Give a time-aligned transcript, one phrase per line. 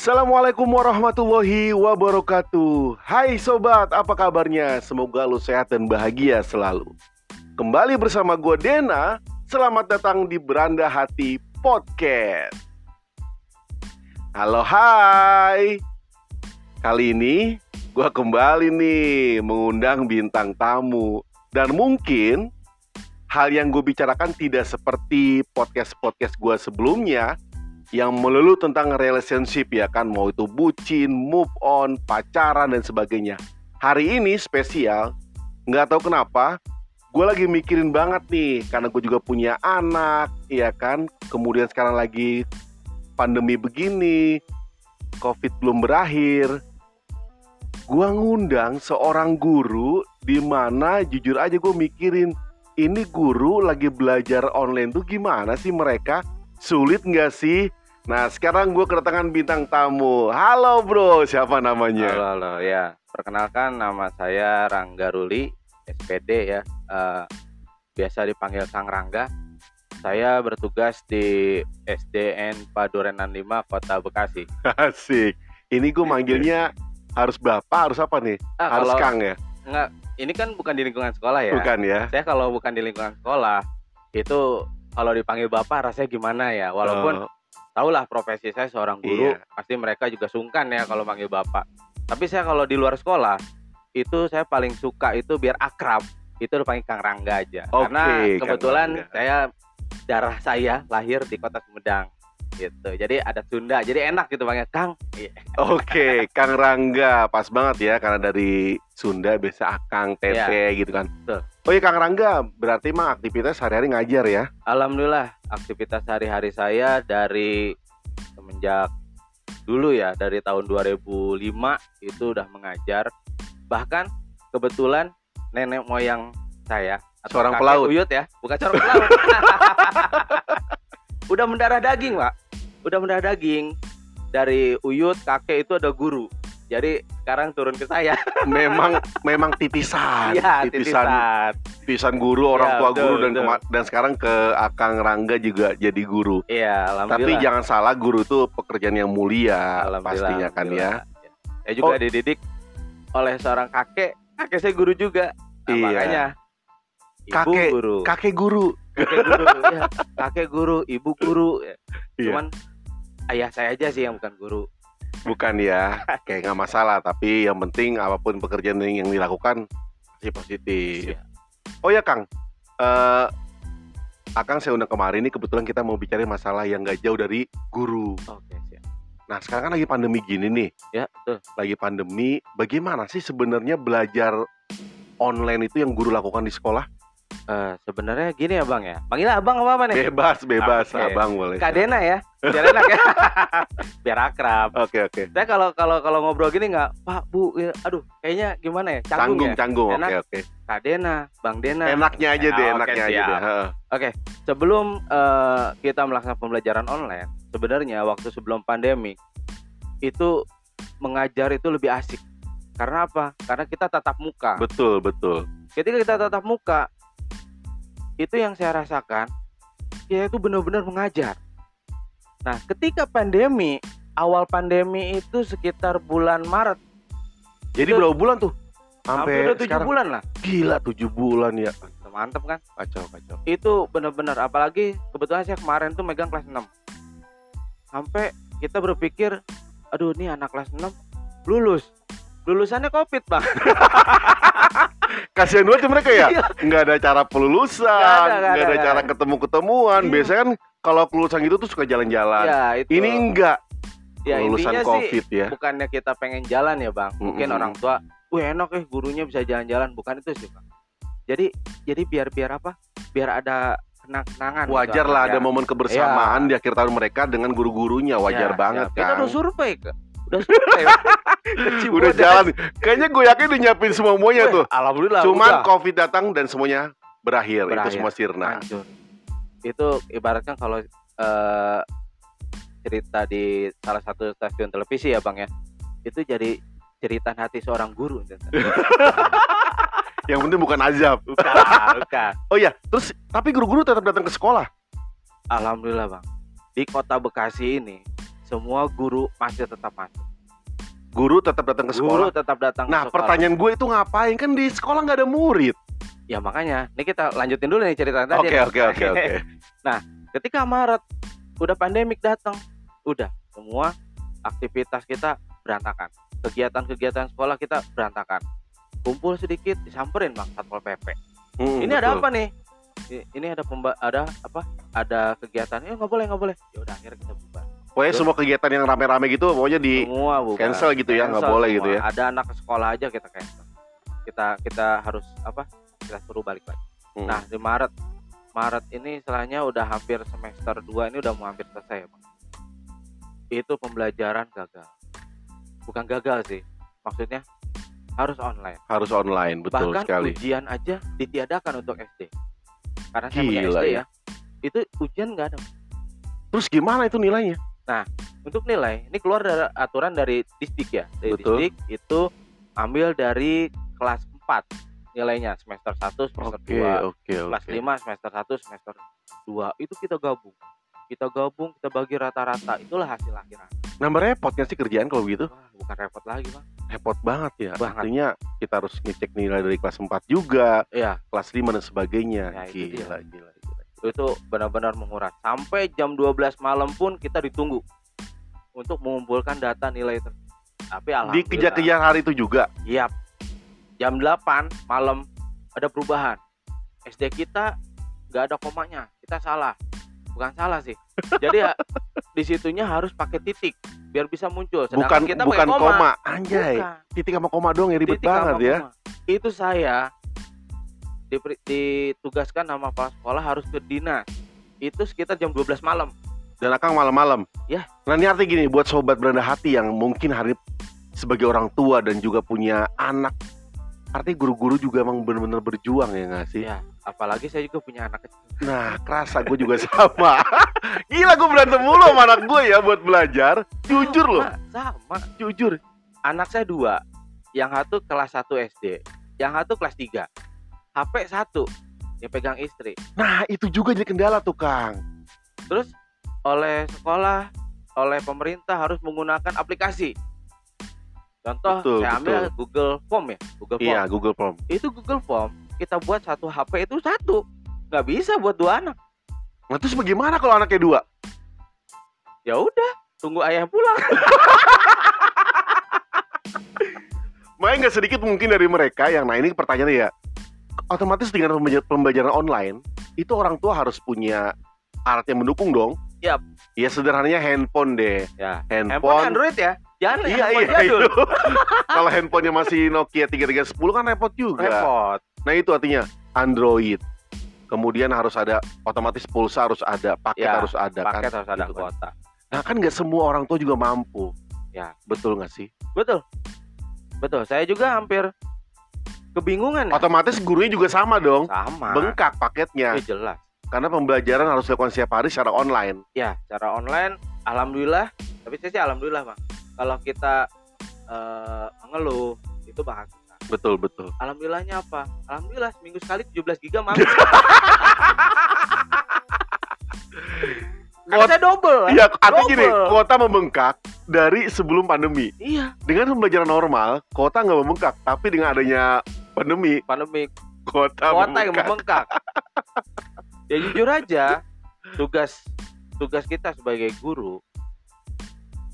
[0.00, 2.96] Assalamualaikum warahmatullahi wabarakatuh.
[3.04, 4.80] Hai sobat, apa kabarnya?
[4.80, 6.88] Semoga lu sehat dan bahagia selalu.
[7.52, 9.20] Kembali bersama gue Dena.
[9.44, 12.56] Selamat datang di Beranda Hati Podcast.
[14.32, 15.76] Halo hai.
[16.80, 17.60] Kali ini
[17.92, 21.20] gue kembali nih mengundang bintang tamu.
[21.52, 22.48] Dan mungkin
[23.28, 27.36] hal yang gue bicarakan tidak seperti podcast-podcast gue sebelumnya
[27.90, 33.34] yang melulu tentang relationship ya kan mau itu bucin, move on, pacaran dan sebagainya.
[33.82, 35.18] Hari ini spesial,
[35.66, 36.62] nggak tahu kenapa,
[37.10, 41.10] gue lagi mikirin banget nih karena gue juga punya anak, ya kan.
[41.26, 42.46] Kemudian sekarang lagi
[43.18, 44.38] pandemi begini,
[45.18, 46.62] covid belum berakhir.
[47.90, 52.30] Gue ngundang seorang guru di mana jujur aja gue mikirin
[52.78, 56.22] ini guru lagi belajar online tuh gimana sih mereka?
[56.62, 57.66] Sulit nggak sih?
[58.08, 62.16] Nah sekarang gue kedatangan bintang tamu Halo bro, siapa namanya?
[62.16, 62.96] Halo, halo, ya.
[63.12, 65.52] Perkenalkan nama saya Rangga Ruli,
[65.84, 66.60] SPD ya.
[66.64, 67.24] Eh,
[67.92, 69.28] biasa dipanggil Kang Rangga.
[70.00, 74.48] Saya bertugas di SDN Padurenan 5 Kota Bekasi.
[74.80, 75.36] Asik
[75.68, 76.72] Ini gue manggilnya
[77.12, 78.40] harus bapak, harus apa nih?
[78.56, 79.34] Ah, harus kalau Kang ya?
[79.60, 81.52] enggak, ini kan bukan di lingkungan sekolah ya.
[81.52, 82.00] Bukan ya?
[82.08, 83.60] Saya kalau bukan di lingkungan sekolah,
[84.16, 84.64] itu
[84.96, 86.72] kalau dipanggil bapak rasanya gimana ya?
[86.72, 87.28] Walaupun
[87.80, 89.40] tahulah profesi saya seorang guru, Iya.
[89.56, 91.64] pasti mereka juga sungkan ya kalau manggil bapak.
[92.04, 93.40] Tapi saya kalau di luar sekolah,
[93.96, 96.04] itu saya paling suka itu biar akrab,
[96.36, 97.64] itu dipanggil Kang Rangga aja.
[97.72, 98.04] Oke, Karena
[98.36, 99.36] kebetulan saya
[100.04, 102.12] darah saya lahir di kota Sumedang
[102.60, 102.92] gitu.
[102.92, 104.92] Jadi ada Sunda, jadi enak gitu panggil Kang.
[105.16, 105.32] Iya.
[105.56, 111.40] Oke, Kang Rangga Pas banget ya, karena dari Sunda biasa Akang, Tete gitu kan betul.
[111.64, 114.44] Oh iya Kang Rangga, berarti mah aktivitas sehari-hari ngajar ya?
[114.68, 117.74] Alhamdulillah aktivitas sehari-hari saya dari
[118.34, 118.88] semenjak
[119.66, 121.36] dulu ya dari tahun 2005
[122.02, 123.10] itu udah mengajar.
[123.66, 124.08] Bahkan
[124.54, 125.10] kebetulan
[125.54, 126.30] nenek moyang
[126.66, 127.86] saya atau Seorang pelaut.
[127.90, 129.10] Uyut ya bukan seorang pelaut.
[131.30, 132.32] Udah mendarah daging pak
[132.84, 133.76] udah mendarah daging.
[134.30, 136.30] Dari Uyut kakek itu ada guru
[136.70, 138.14] jadi sekarang turun ke saya
[138.46, 141.50] Memang memang titisan, Iya, titisan, titisan.
[141.82, 143.58] titisan guru, orang Iya, tua betul, guru dan betul.
[143.68, 146.40] dan sekarang ke Akang Rangga juga jadi guru.
[146.46, 151.02] Iya, Tapi jangan salah, guru itu pekerjaan yang mulia pastinya kan ya.
[151.60, 152.00] Saya juga Oh.
[152.00, 152.38] dididik
[153.10, 154.14] oleh seorang kakek.
[154.36, 155.34] Kakek saya guru juga.
[155.66, 155.84] Nah, Iya.
[155.84, 156.24] makanya
[157.20, 157.96] ibu Kakek- guru.
[158.02, 158.66] Kakek guru.
[158.90, 159.82] kakek guru, ya.
[160.16, 161.50] Kakek guru, ibu guru.
[161.60, 161.74] ya.
[162.16, 162.24] Iya.
[162.26, 162.44] Cuman
[163.28, 164.62] ayah saya aja sih yang bukan guru.
[165.20, 166.98] Bukan ya, kayak nggak masalah.
[167.04, 169.68] Tapi yang penting apa pun pekerjaan yang dilakukan
[170.16, 171.12] pasti positif.
[171.12, 171.20] Iya.
[171.84, 172.28] Oh ya Kang,
[172.80, 173.26] eh
[174.30, 178.14] Akang saya undang kemarin ini kebetulan kita mau bicara masalah yang nggak jauh dari guru.
[178.30, 178.84] Oke, siap.
[179.26, 181.42] Nah sekarang kan lagi pandemi gini nih, Ya, betul.
[181.58, 182.30] lagi pandemi.
[182.54, 184.38] Bagaimana sih sebenarnya belajar
[185.18, 186.86] online itu yang guru lakukan di sekolah?
[187.50, 189.02] Eh, sebenarnya gini ya, Bang ya.
[189.10, 190.06] Panggil Abang apa apa nih?
[190.06, 191.02] Bebas, bebas, Oke.
[191.02, 191.58] abang boleh.
[191.58, 192.22] Kak Dena ya.
[192.38, 192.98] Biar enak ya.
[194.06, 194.70] Biar akrab.
[194.78, 195.22] Oke oke.
[195.34, 199.00] Saya kalau kalau kalau ngobrol gini nggak, Pak, Bu, ya, aduh, kayaknya gimana ya?
[199.02, 199.56] Canggung, Canggung, ya?
[199.58, 199.90] canggung.
[199.98, 200.38] Oke oke.
[200.62, 201.84] Kak Dena, Bang Dena.
[201.90, 203.26] Enaknya aja Ah, deh, oke, enaknya aja siap.
[203.26, 203.40] deh.
[203.42, 204.12] Heeh.
[204.46, 209.18] sebelum eh, kita melaksanakan pembelajaran online, sebenarnya waktu sebelum pandemi
[209.98, 210.46] itu
[211.02, 212.22] mengajar itu lebih asik.
[212.78, 213.34] Karena apa?
[213.42, 214.54] Karena kita tatap muka.
[214.56, 215.44] Betul betul.
[215.74, 216.86] Ketika kita tatap muka,
[218.20, 219.32] itu yang saya rasakan,
[220.04, 221.40] kita itu benar-benar mengajar.
[222.44, 223.80] Nah, ketika pandemi,
[224.12, 226.76] awal pandemi itu sekitar bulan Maret,
[227.70, 228.52] Jadi Itu- berapa bulan tuh?
[229.06, 230.22] hampir udah tujuh bulan lah.
[230.42, 231.70] Gila tujuh bulan ya.
[232.10, 232.58] Mantep kan?
[232.74, 233.38] Kacau kacau.
[233.46, 236.66] itu benar-benar apalagi kebetulan saya kemarin tuh megang kelas 6
[237.86, 239.38] sampai kita berpikir
[239.88, 240.90] aduh ini anak kelas 6
[241.46, 241.94] lulus
[242.50, 243.46] lulusannya covid bang
[245.30, 246.26] Kasihan banget ya mereka ya.
[246.28, 246.40] Iya.
[246.60, 249.08] Nggak ada cara pelulusan, Nggak ada, ada, cara ada.
[249.08, 250.02] ketemu-ketemuan.
[250.02, 250.10] Iya.
[250.10, 252.44] Biasanya kan kalau kelulusan gitu tuh suka jalan-jalan.
[252.44, 253.58] ya itu Ini enggak
[254.20, 255.48] ya lulusan covid sih ya.
[255.48, 257.56] bukannya kita pengen jalan ya bang mungkin Mm-mm.
[257.56, 260.60] orang tua wih enak eh gurunya bisa jalan-jalan bukan itu sih bang
[261.24, 261.48] jadi
[261.88, 262.76] jadi biar biar apa
[263.10, 265.40] biar ada kenang-kenangan gitu, Wajar lah ada ya.
[265.40, 268.18] momen kebersamaan di akhir tahun mereka dengan guru-gurunya.
[268.18, 268.96] Wajar Ya, banget ya.
[268.98, 269.16] kita kan.
[269.24, 269.72] udah survei
[270.30, 272.54] udah Udah jalan.
[272.78, 274.64] Kayaknya gue yakin udah nyiapin semuanya Weh, tuh.
[274.70, 275.64] alhamdulillah Cuman udah.
[275.66, 277.66] covid datang dan semuanya berakhir.
[277.66, 277.92] Itu Berakhir.
[277.98, 278.46] semua sirna.
[278.56, 278.84] hancur.
[279.60, 281.80] Itu ibaratkan kalau eh,
[282.80, 285.48] cerita di salah satu stasiun televisi ya bang ya,
[286.00, 286.56] itu jadi
[286.96, 288.22] cerita hati seorang guru.
[290.30, 291.18] Yang penting bukan azab.
[291.26, 291.54] bukan,
[291.98, 292.32] bukan.
[292.48, 294.64] Oh iya, terus tapi guru-guru tetap datang ke sekolah.
[295.50, 296.24] Alhamdulillah bang,
[296.72, 297.98] di kota Bekasi ini
[298.50, 300.24] semua guru masih tetap masuk.
[301.10, 302.28] Guru tetap datang ke Guru sekolah.
[302.30, 303.14] tetap datang Nah, ke sekolah.
[303.14, 304.34] pertanyaan gue itu ngapain?
[304.34, 305.74] Kan di sekolah nggak ada murid.
[306.26, 308.46] Ya makanya, ini kita lanjutin dulu nih cerita tadi.
[308.46, 309.32] Oke, oke, oke, oke.
[310.34, 311.02] Ketika Maret
[311.58, 312.54] udah pandemik datang,
[313.02, 313.90] udah semua
[314.40, 316.06] aktivitas kita berantakan.
[316.40, 318.38] Kegiatan-kegiatan sekolah kita berantakan.
[319.02, 321.10] Kumpul sedikit disamperin Bang Satpol PP.
[321.58, 322.20] Hmm, ini ada betul.
[322.22, 322.48] apa nih?
[323.10, 324.62] Ini ada pemba ada apa?
[324.94, 325.82] Ada kegiatan.
[325.82, 326.54] Ya nggak boleh, nggak boleh.
[326.70, 327.64] Ya udah akhirnya kita bubar.
[327.90, 331.68] Pokoknya semua kegiatan yang rame-rame gitu pokoknya di semua cancel gitu ya, nggak Cancel boleh
[331.68, 331.76] semua.
[331.82, 332.00] gitu ya.
[332.06, 333.64] Ada anak ke sekolah aja kita cancel.
[334.22, 335.62] Kita kita harus apa?
[335.98, 336.84] Kita suruh balik lagi.
[337.18, 337.26] Hmm.
[337.26, 337.92] Nah, di Maret
[338.50, 342.22] Maret ini istilahnya udah hampir semester 2 ini udah mau hampir selesai Bang.
[343.50, 344.86] Itu pembelajaran gagal.
[345.82, 346.62] Bukan gagal sih.
[347.02, 347.42] Maksudnya
[348.14, 348.78] harus online.
[348.86, 350.30] harus online, betul Bahkan sekali.
[350.34, 352.28] ujian aja ditiadakan untuk SD.
[353.10, 353.94] Karena saya punya Gila SD ya.
[353.96, 354.02] ya.
[354.60, 355.58] Itu ujian nggak ada.
[356.50, 357.56] Terus gimana itu nilainya?
[358.40, 361.04] Untuk nilai, ini keluar dari aturan dari Disdik ya.
[361.20, 361.56] Dari Betul.
[361.60, 362.20] Disdik itu
[362.78, 363.68] ambil dari
[364.00, 367.10] kelas 4 nilainya semester 1, semester Oke, 2.
[367.10, 367.72] oke, kelas oke.
[367.74, 368.94] 5 semester 1 semester
[369.44, 370.54] 2 itu kita gabung
[371.10, 373.66] kita gabung kita bagi rata-rata itulah hasil akhiran
[373.98, 375.50] Nambah repot sih kerjaan kalau gitu?
[375.50, 377.72] wah bukan repot lagi bang Repot banget ya.
[377.78, 378.02] Banget.
[378.02, 378.26] Artinya
[378.58, 382.46] kita harus ngecek nilai dari kelas 4 juga, Iya kelas 5 dan sebagainya.
[382.50, 383.50] Ya, gila, gila, gila.
[384.04, 387.84] Itu benar-benar menguras sampai jam 12 malam pun kita ditunggu
[388.72, 390.30] untuk mengumpulkan data nilai itu
[390.90, 392.66] tapi alhamdulillah Dikejar-kejar hari itu juga.
[392.82, 393.14] Yap.
[394.02, 395.22] Jam 8 malam
[395.78, 396.34] ada perubahan.
[397.06, 397.78] SD kita
[398.34, 399.06] nggak ada komanya.
[399.22, 399.78] Kita salah.
[400.34, 400.98] Bukan salah sih.
[401.38, 401.70] Jadi ya
[402.36, 403.78] di situnya harus pakai titik
[404.10, 404.90] biar bisa muncul.
[404.90, 406.10] Sedangkan Bukan kita bukan pakai koma.
[406.26, 406.76] Anjay.
[406.82, 407.14] Bukan.
[407.14, 408.76] Titik sama koma doang ya ribet Titik banget ya.
[408.82, 408.90] koma.
[409.30, 410.10] Itu saya
[411.62, 414.26] ditugaskan sama kepala sekolah harus ke dinas.
[414.80, 416.10] Itu sekitar jam 12 malam.
[416.58, 417.48] Dan Akang malam-malam.
[417.72, 417.88] Ya.
[418.04, 420.52] Nah ini artinya gini buat sobat beranda hati yang mungkin hari
[421.16, 423.32] sebagai orang tua dan juga punya anak.
[424.10, 426.66] Artinya guru-guru juga emang benar-benar berjuang ya nggak sih?
[426.66, 428.42] Ya, apalagi saya juga punya anak kecil.
[428.66, 430.42] Nah, kerasa gue juga sama.
[431.14, 433.62] Gila gue berantem mulu sama anak gue ya buat belajar.
[433.86, 434.44] Jujur loh,
[434.74, 435.16] Sama, sama.
[435.38, 435.78] jujur.
[436.20, 437.00] anak saya dua
[437.56, 438.44] yang satu kelas 1
[438.76, 438.84] SD
[439.40, 440.28] yang satu kelas 3
[440.92, 441.64] HP satu
[442.18, 445.00] yang pegang istri Nah, itu juga jadi kendala tuh, Kang.
[445.64, 445.88] terus
[446.40, 447.52] oleh sekolah
[447.94, 450.16] oleh pemerintah harus menggunakan aplikasi
[451.40, 452.52] contoh Betul, saya ambil betul.
[452.56, 454.54] Google Form ya Google Form Iya, Google Form.
[454.66, 457.44] itu Google Form kita buat satu HP itu satu
[457.88, 458.96] nggak bisa buat dua anak
[459.66, 461.00] Nah, terus bagaimana kalau anaknya dua?
[462.40, 463.98] ya udah tunggu ayah pulang
[467.56, 470.08] Makanya nggak sedikit mungkin dari mereka yang, nah ini pertanyaannya ya,
[470.90, 472.76] otomatis dengan pembelajar- pembelajaran online,
[473.14, 474.52] itu orang tua harus punya
[475.02, 475.94] alat yang mendukung dong.
[476.20, 476.42] Yap.
[476.76, 478.28] Ya sederhananya handphone deh.
[478.36, 479.24] ya handphone Handphone.
[479.24, 481.22] Android ya jangan Iya, handphone iya, jadul itu.
[481.96, 484.60] Kalau handphonenya masih Nokia 3310 kan repot juga.
[484.60, 486.02] repot Nah itu artinya
[486.34, 487.00] Android.
[487.64, 491.32] Kemudian harus ada otomatis pulsa harus ada, paket Ya, harus ada paket kan.
[491.32, 491.82] harus ada Gitu kan.
[491.86, 492.08] kuota
[492.50, 494.34] Nah kan nggak semua orang tua juga mampu.
[494.70, 494.92] Ya.
[495.02, 495.72] betul nggak sih?
[495.94, 496.20] Betul.
[497.16, 497.42] Betul.
[497.44, 498.28] Saya juga hampir
[499.32, 499.90] kebingungan.
[499.90, 499.94] ya.
[499.96, 501.94] Otomatis gurunya juga sama dong, Sama.
[501.94, 502.98] bengkak paketnya.
[502.98, 503.38] Eh, jelas.
[503.70, 506.02] Karena pembelajaran harus dilakukan setiap hari secara online.
[506.12, 507.14] Ya, cara online
[507.46, 508.10] alhamdulillah,
[508.42, 509.38] tapi saya sih alhamdulillah, Bang.
[509.78, 510.34] Kalau kita
[511.06, 512.34] eh, mengeluh
[512.66, 513.06] itu bahas.
[513.48, 514.10] Betul betul.
[514.18, 515.10] Alhamdulillahnya apa?
[515.26, 517.02] Alhamdulillah seminggu sekali 17 giga mampu.
[521.10, 521.90] Kuota- double.
[521.90, 523.74] Iya, artinya gini, kuota membengkak
[524.06, 525.34] dari sebelum pandemi.
[525.42, 529.02] Iya, Dengan pembelajaran normal, kuota nggak membengkak, tapi dengan adanya
[529.40, 530.22] pandemi, pandemi
[530.68, 532.04] kuota, kuota yang membengkak.
[533.50, 534.24] ya jujur aja,
[535.00, 535.40] tugas
[535.96, 537.40] tugas kita sebagai guru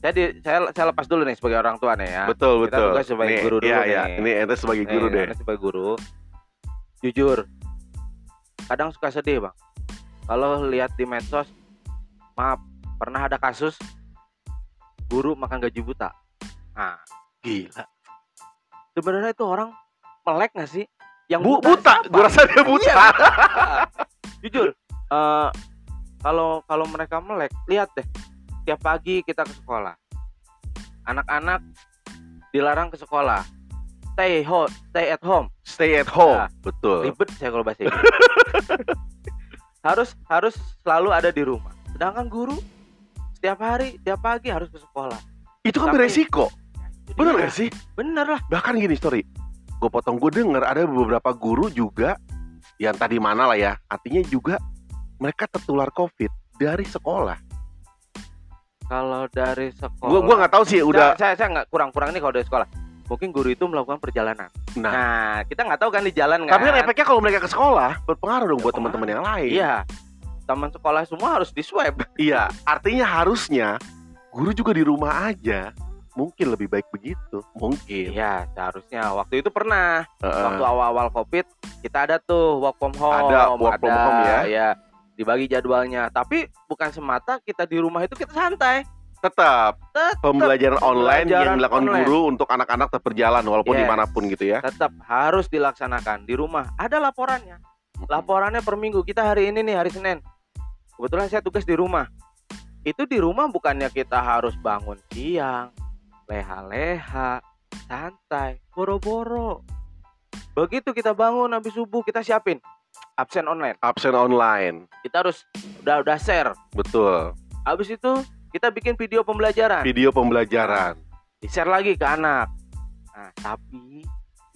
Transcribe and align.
saya 0.06 0.12
di, 0.12 0.24
saya 0.44 0.70
saya 0.70 0.94
lepas 0.94 1.08
dulu 1.08 1.24
nih 1.24 1.34
sebagai 1.34 1.58
orang 1.58 1.76
tua 1.80 1.96
nih 1.96 2.06
ya. 2.06 2.24
Betul 2.28 2.68
Kita 2.68 2.78
betul. 2.78 2.86
tugas 2.92 3.06
sebagai 3.08 3.36
Nih, 3.40 3.42
guru 3.42 3.56
dulu 3.58 3.70
iya, 3.72 3.80
nih. 3.80 3.90
iya. 3.90 4.02
Ini 4.20 4.30
ente 4.44 4.54
sebagai 4.54 4.84
Nih, 4.84 4.92
guru 4.92 5.06
deh. 5.10 5.24
Anda 5.26 5.36
sebagai 5.40 5.60
guru. 5.66 5.90
Jujur. 7.02 7.38
Kadang 8.70 8.90
suka 8.94 9.08
sedih, 9.10 9.42
Bang. 9.42 9.56
Kalau 10.30 10.62
lihat 10.68 10.94
di 10.94 11.10
medsos, 11.10 11.50
maaf, 12.38 12.62
pernah 13.02 13.26
ada 13.26 13.34
kasus 13.34 13.74
guru 15.10 15.34
makan 15.34 15.64
gaji 15.66 15.80
buta. 15.82 16.14
Nah, 16.78 17.02
Gila. 17.42 17.82
sebenarnya 18.94 19.34
itu 19.34 19.42
orang 19.42 19.74
melek 20.26 20.50
nggak 20.58 20.70
sih? 20.70 20.84
Yang 21.30 21.40
Bu, 21.42 21.52
buta, 21.62 22.02
siapa? 22.02 22.10
gua 22.10 22.22
rasa 22.26 22.40
dia 22.46 22.62
buta. 22.62 22.90
Iya, 22.90 23.06
Jujur, 24.46 24.68
eh, 25.10 25.48
kalau 26.22 26.62
kalau 26.66 26.86
mereka 26.90 27.22
melek, 27.22 27.50
lihat 27.70 27.90
deh. 27.94 28.06
Tiap 28.66 28.82
pagi 28.82 29.22
kita 29.22 29.46
ke 29.46 29.54
sekolah. 29.62 29.94
Anak-anak 31.06 31.62
dilarang 32.50 32.90
ke 32.90 32.98
sekolah. 32.98 33.46
Stay 34.16 34.42
home, 34.42 34.72
stay 34.90 35.14
at 35.14 35.22
home. 35.22 35.46
Stay 35.62 35.90
at 36.02 36.10
home. 36.10 36.40
Nah, 36.42 36.50
Betul. 36.62 37.06
Ribet 37.06 37.30
saya 37.38 37.54
kalau 37.54 37.62
bahasa 37.62 37.86
Inggris. 37.86 38.02
harus 39.86 40.10
harus 40.26 40.54
selalu 40.82 41.14
ada 41.14 41.30
di 41.30 41.46
rumah. 41.46 41.70
Sedangkan 41.94 42.26
guru 42.26 42.58
setiap 43.38 43.62
hari, 43.62 44.00
tiap 44.02 44.18
pagi 44.24 44.50
harus 44.50 44.66
ke 44.66 44.82
sekolah. 44.82 45.20
Itu 45.62 45.78
kan 45.78 45.94
Tapi- 45.94 45.96
beresiko. 46.02 46.50
Ya, 47.06 47.14
Bener 47.14 47.34
gak 47.38 47.54
sih? 47.54 47.68
Bener 47.94 48.26
lah. 48.26 48.40
Bahkan 48.50 48.82
gini 48.82 48.98
story. 48.98 49.22
Gue 49.76 49.90
potong 49.92 50.16
gue 50.16 50.32
denger 50.32 50.62
ada 50.64 50.82
beberapa 50.88 51.30
guru 51.36 51.68
juga 51.68 52.16
yang 52.80 52.96
tadi 52.96 53.16
mana 53.20 53.48
lah 53.48 53.58
ya. 53.58 53.72
Artinya 53.88 54.24
juga 54.24 54.56
mereka 55.16 55.48
tertular 55.48 55.88
COVID 55.92 56.58
dari 56.60 56.84
sekolah. 56.84 57.38
Kalau 58.86 59.26
dari 59.26 59.74
sekolah. 59.74 60.10
Gua 60.10 60.20
gua 60.22 60.34
nggak 60.44 60.52
tahu 60.54 60.64
sih 60.64 60.78
udah. 60.78 61.18
Saya 61.18 61.34
saya 61.34 61.48
nggak 61.50 61.66
kurang-kurang 61.74 62.14
nih 62.14 62.22
kalau 62.22 62.34
dari 62.38 62.46
sekolah. 62.46 62.66
Mungkin 63.06 63.30
guru 63.30 63.48
itu 63.54 63.64
melakukan 63.66 63.98
perjalanan. 64.02 64.50
Nah, 64.78 64.92
Nah, 64.94 65.36
kita 65.46 65.62
nggak 65.62 65.78
tahu 65.78 65.90
kan 65.94 66.02
di 66.02 66.10
jalan 66.14 66.46
kan. 66.46 66.58
tapi 66.58 66.70
kan 66.70 66.74
efeknya 66.82 67.06
kalau 67.06 67.20
mereka 67.22 67.38
ke 67.42 67.50
sekolah 67.50 68.02
berpengaruh 68.02 68.46
dong 68.50 68.60
buat 68.62 68.74
teman-teman 68.74 69.08
yang 69.10 69.22
lain. 69.22 69.50
Iya. 69.62 69.74
Teman 70.46 70.70
sekolah 70.70 71.02
semua 71.06 71.38
harus 71.38 71.50
di 71.50 71.62
swab. 71.62 72.02
Iya, 72.18 72.46
artinya 72.62 73.06
harusnya 73.06 73.68
guru 74.30 74.54
juga 74.54 74.70
di 74.74 74.82
rumah 74.86 75.30
aja. 75.34 75.74
Mungkin 76.16 76.46
lebih 76.48 76.72
baik 76.72 76.88
begitu. 76.88 77.44
Mungkin. 77.54 78.16
Iya, 78.16 78.48
seharusnya. 78.56 79.12
Waktu 79.12 79.44
itu 79.44 79.52
pernah. 79.52 80.08
Heeh. 80.24 80.44
Waktu 80.48 80.62
awal-awal 80.64 81.12
Covid, 81.12 81.44
kita 81.84 82.08
ada 82.08 82.16
tuh 82.16 82.56
work 82.58 82.80
from 82.80 82.96
home. 82.96 83.28
Ada 83.28 83.52
work 83.52 83.76
from 83.76 83.92
home 83.92 84.20
ya. 84.24 84.40
Iya. 84.48 84.68
Dibagi 85.12 85.44
jadwalnya. 85.46 86.08
Tapi 86.08 86.48
bukan 86.66 86.88
semata 86.88 87.36
kita 87.44 87.68
di 87.68 87.76
rumah 87.76 88.00
itu 88.00 88.16
kita 88.16 88.32
santai. 88.32 88.88
Tetap 89.16 89.80
Tetap 89.96 90.20
pembelajaran 90.20 90.80
online 90.80 91.24
yang 91.24 91.40
pembelajaran 91.44 91.56
dilakukan 91.56 91.84
online. 91.88 92.04
guru 92.04 92.20
untuk 92.28 92.48
anak-anak 92.48 92.86
tetap 92.92 93.04
berjalan 93.04 93.44
walaupun 93.48 93.74
Yes. 93.74 93.80
di 93.80 93.86
mana 93.88 94.04
pun 94.04 94.22
gitu 94.28 94.44
ya. 94.44 94.58
tetap 94.60 94.92
harus 95.08 95.48
dilaksanakan 95.48 96.28
di 96.28 96.34
rumah. 96.36 96.68
Ada 96.76 97.00
laporannya. 97.00 97.56
Laporannya 98.08 98.60
per 98.60 98.76
minggu. 98.76 99.00
Kita 99.04 99.24
hari 99.24 99.48
ini 99.52 99.64
nih 99.64 99.76
hari 99.76 99.88
Senin. 99.88 100.20
Kebetulan 100.96 101.28
saya 101.28 101.40
tugas 101.40 101.64
di 101.64 101.76
rumah. 101.76 102.08
Itu 102.84 103.08
di 103.08 103.16
rumah 103.18 103.48
bukannya 103.48 103.88
kita 103.88 104.20
harus 104.20 104.54
bangun 104.54 105.00
siang, 105.10 105.72
leha-leha, 106.26 107.38
santai, 107.86 108.58
boro-boro. 108.74 109.62
Begitu 110.56 110.90
kita 110.90 111.12
bangun 111.12 111.52
habis 111.52 111.72
subuh 111.76 112.02
kita 112.02 112.24
siapin 112.24 112.58
absen 113.16 113.48
online. 113.48 113.76
Absen 113.80 114.12
online, 114.12 114.88
Kita 115.00 115.24
harus 115.24 115.44
udah 115.80 116.04
udah 116.04 116.16
share. 116.20 116.52
betul. 116.76 117.32
Habis 117.64 117.88
itu 117.96 118.12
kita 118.52 118.70
bikin 118.70 118.94
video 118.94 119.24
pembelajaran. 119.24 119.82
Video 119.82 120.12
pembelajaran. 120.12 121.00
di 121.36 121.52
share 121.52 121.68
lagi 121.68 121.92
ke 122.00 122.06
anak. 122.06 122.48
Nah, 123.12 123.28
tapi 123.36 124.00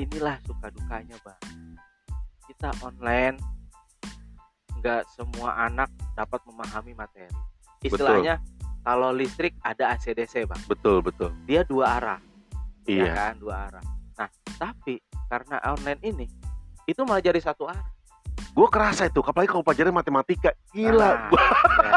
inilah 0.01 0.41
suka 0.49 0.73
dukanya, 0.73 1.13
Bang. 1.21 1.41
Kita 2.49 2.73
online 2.81 3.37
nggak 4.81 5.05
semua 5.13 5.69
anak 5.69 5.93
dapat 6.17 6.41
memahami 6.49 6.97
materi. 6.97 7.29
Istilahnya 7.85 8.41
kalau 8.81 9.11
listrik 9.11 9.53
ada 9.61 9.93
ACDC, 9.93 10.45
Bang. 10.45 10.61
Betul, 10.67 11.01
betul. 11.01 11.31
Dia 11.45 11.63
dua 11.63 11.97
arah, 11.97 12.21
ya 12.85 13.05
Iya. 13.07 13.13
kan? 13.13 13.33
Dua 13.37 13.55
arah. 13.67 13.85
Nah, 14.17 14.29
tapi 14.57 14.99
karena 15.27 15.57
online 15.65 16.01
ini 16.03 16.27
itu 16.85 17.01
malah 17.03 17.21
jadi 17.21 17.39
satu 17.39 17.65
arah. 17.65 17.85
Gue 18.51 18.67
kerasa 18.67 19.07
itu, 19.07 19.21
apalagi 19.21 19.47
kalau 19.49 19.63
pelajaran 19.63 19.93
matematika. 19.93 20.51
Gila, 20.71 21.31
Nah, 21.31 21.31
ya, 21.79 21.93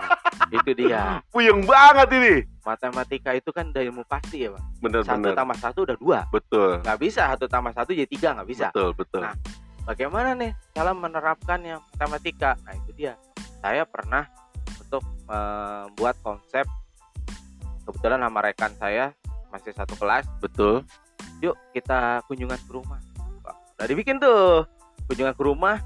itu 0.53 0.71
dia. 0.75 1.01
puyeng 1.33 1.63
banget 1.63 2.07
ini. 2.13 2.35
Matematika 2.61 3.33
itu 3.33 3.49
kan 3.49 3.71
dari 3.71 3.89
ilmu 3.89 4.05
pasti 4.05 4.43
ya, 4.43 4.53
Bang. 4.53 4.61
Satu 4.61 4.79
Bener-bener. 4.79 5.33
tambah 5.33 5.57
satu 5.57 5.79
udah 5.83 5.97
dua. 5.97 6.19
Betul. 6.29 6.79
Nggak 6.79 6.99
bisa 6.99 7.21
satu 7.27 7.45
tambah 7.47 7.73
satu 7.73 7.91
jadi 7.91 8.05
tiga, 8.05 8.37
nggak 8.37 8.47
bisa. 8.47 8.67
Betul, 8.69 8.93
betul. 8.93 9.21
Nah, 9.21 9.35
bagaimana 9.83 10.31
nih 10.33 10.51
cara 10.71 10.91
menerapkannya 10.91 11.75
matematika? 11.81 12.55
Nah 12.61 12.73
itu 12.75 12.91
dia. 12.93 13.13
Saya 13.59 13.83
pernah 13.83 14.27
untuk 14.93 15.09
membuat 15.25 16.13
konsep 16.21 16.69
kebetulan 17.81 18.21
sama 18.21 18.45
rekan 18.45 18.69
saya 18.77 19.09
masih 19.50 19.73
satu 19.73 19.97
kelas. 19.97 20.29
betul. 20.38 20.85
Yuk 21.41 21.57
kita 21.73 22.21
kunjungan 22.29 22.62
ke 22.62 22.69
rumah. 22.69 23.01
Wah, 23.41 23.57
udah 23.73 23.88
dibikin 23.89 24.21
tuh 24.21 24.69
kunjungan 25.09 25.33
ke 25.33 25.41
rumah 25.41 25.81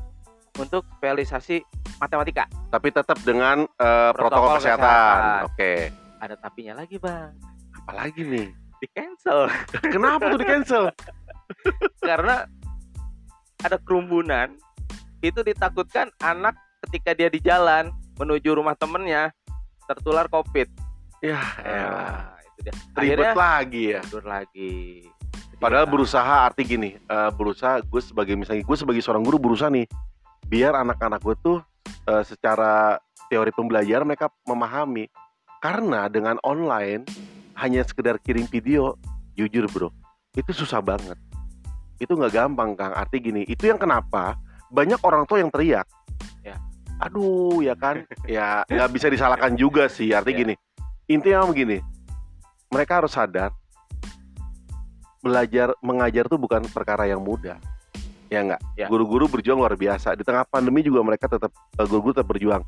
untuk 0.59 0.83
realisasi 0.99 1.63
matematika. 2.03 2.51
Tapi 2.67 2.91
tetap 2.91 3.15
dengan 3.23 3.63
eh, 3.63 4.11
protokol, 4.11 4.59
Protokol 4.59 4.59
kesehatan. 4.59 4.83
kesehatan. 4.83 5.41
Oke. 5.47 5.71
Ada 6.19 6.35
tapinya 6.35 6.73
lagi 6.83 6.99
bang, 6.99 7.31
Apalagi 7.79 8.21
nih? 8.27 8.47
di 8.83 8.87
cancel 8.93 9.47
Kenapa 9.89 10.35
tuh 10.35 10.37
di 10.43 10.45
cancel? 10.51 10.83
karena 12.11 12.43
ada 13.63 13.79
kerumunan. 13.79 14.51
Itu 15.23 15.47
ditakutkan 15.47 16.11
anak 16.19 16.59
ketika 16.83 17.15
dia 17.15 17.31
di 17.31 17.39
jalan 17.39 17.89
menuju 18.17 18.49
rumah 18.57 18.73
temennya 18.73 19.31
tertular 19.87 20.27
covid. 20.27 20.67
ya. 21.23 21.39
Nah, 21.63 22.37
itu 22.43 22.59
dia. 22.67 22.73
ribet 22.73 22.97
Akhirnya 22.97 23.33
lagi 23.33 23.83
ya. 23.95 24.01
mundur 24.05 24.25
lagi. 24.25 24.73
Padahal 25.57 25.89
berusaha 25.89 26.45
arti 26.45 26.61
gini, 26.61 26.89
eh, 26.93 27.31
berusaha 27.33 27.81
gue 27.81 28.01
sebagai 28.01 28.37
misalnya 28.37 28.61
gue 28.61 28.77
sebagai 28.77 29.01
seorang 29.01 29.25
guru 29.25 29.41
berusaha 29.41 29.73
nih 29.73 29.89
biar 30.45 30.77
anak-anak 30.77 31.17
gue 31.25 31.35
tuh 31.41 31.57
eh, 32.05 32.21
secara 32.21 33.01
teori 33.27 33.49
pembelajaran 33.49 34.05
mereka 34.05 34.29
memahami. 34.45 35.09
Karena 35.57 36.05
dengan 36.05 36.37
online 36.45 37.01
hanya 37.57 37.81
sekedar 37.81 38.21
kirim 38.21 38.45
video, 38.45 38.93
jujur 39.33 39.65
bro, 39.65 39.89
itu 40.37 40.53
susah 40.53 40.77
banget. 40.85 41.17
Itu 41.97 42.13
nggak 42.13 42.33
gampang 42.37 42.77
kang. 42.77 42.93
Arti 42.93 43.17
gini, 43.17 43.41
itu 43.49 43.65
yang 43.65 43.81
kenapa 43.81 44.37
banyak 44.69 45.01
orang 45.01 45.25
tua 45.25 45.41
yang 45.41 45.49
teriak. 45.49 45.89
Aduh, 46.97 47.61
ya 47.61 47.77
kan, 47.77 48.01
ya 48.25 48.65
nggak 48.65 48.89
bisa 48.89 49.07
disalahkan 49.07 49.53
juga 49.53 49.85
sih. 49.85 50.11
Arti 50.13 50.33
Ya. 50.33 50.37
gini, 50.41 50.53
intinya 51.05 51.45
begini, 51.45 51.77
mereka 52.73 52.99
harus 53.03 53.13
sadar 53.13 53.53
belajar 55.17 55.73
mengajar 55.81 56.29
tuh 56.29 56.39
bukan 56.39 56.63
perkara 56.71 57.09
yang 57.09 57.19
mudah 57.19 57.57
ya 58.27 58.43
enggak 58.43 58.61
Ya. 58.75 58.87
guru-guru 58.87 59.27
berjuang 59.27 59.59
luar 59.59 59.75
biasa 59.75 60.13
di 60.15 60.23
tengah 60.23 60.45
pandemi 60.47 60.83
juga 60.83 61.01
mereka 61.03 61.27
tetap 61.27 61.51
eh, 61.51 61.87
guru-guru 61.89 62.13
tetap 62.15 62.29
berjuang 62.29 62.63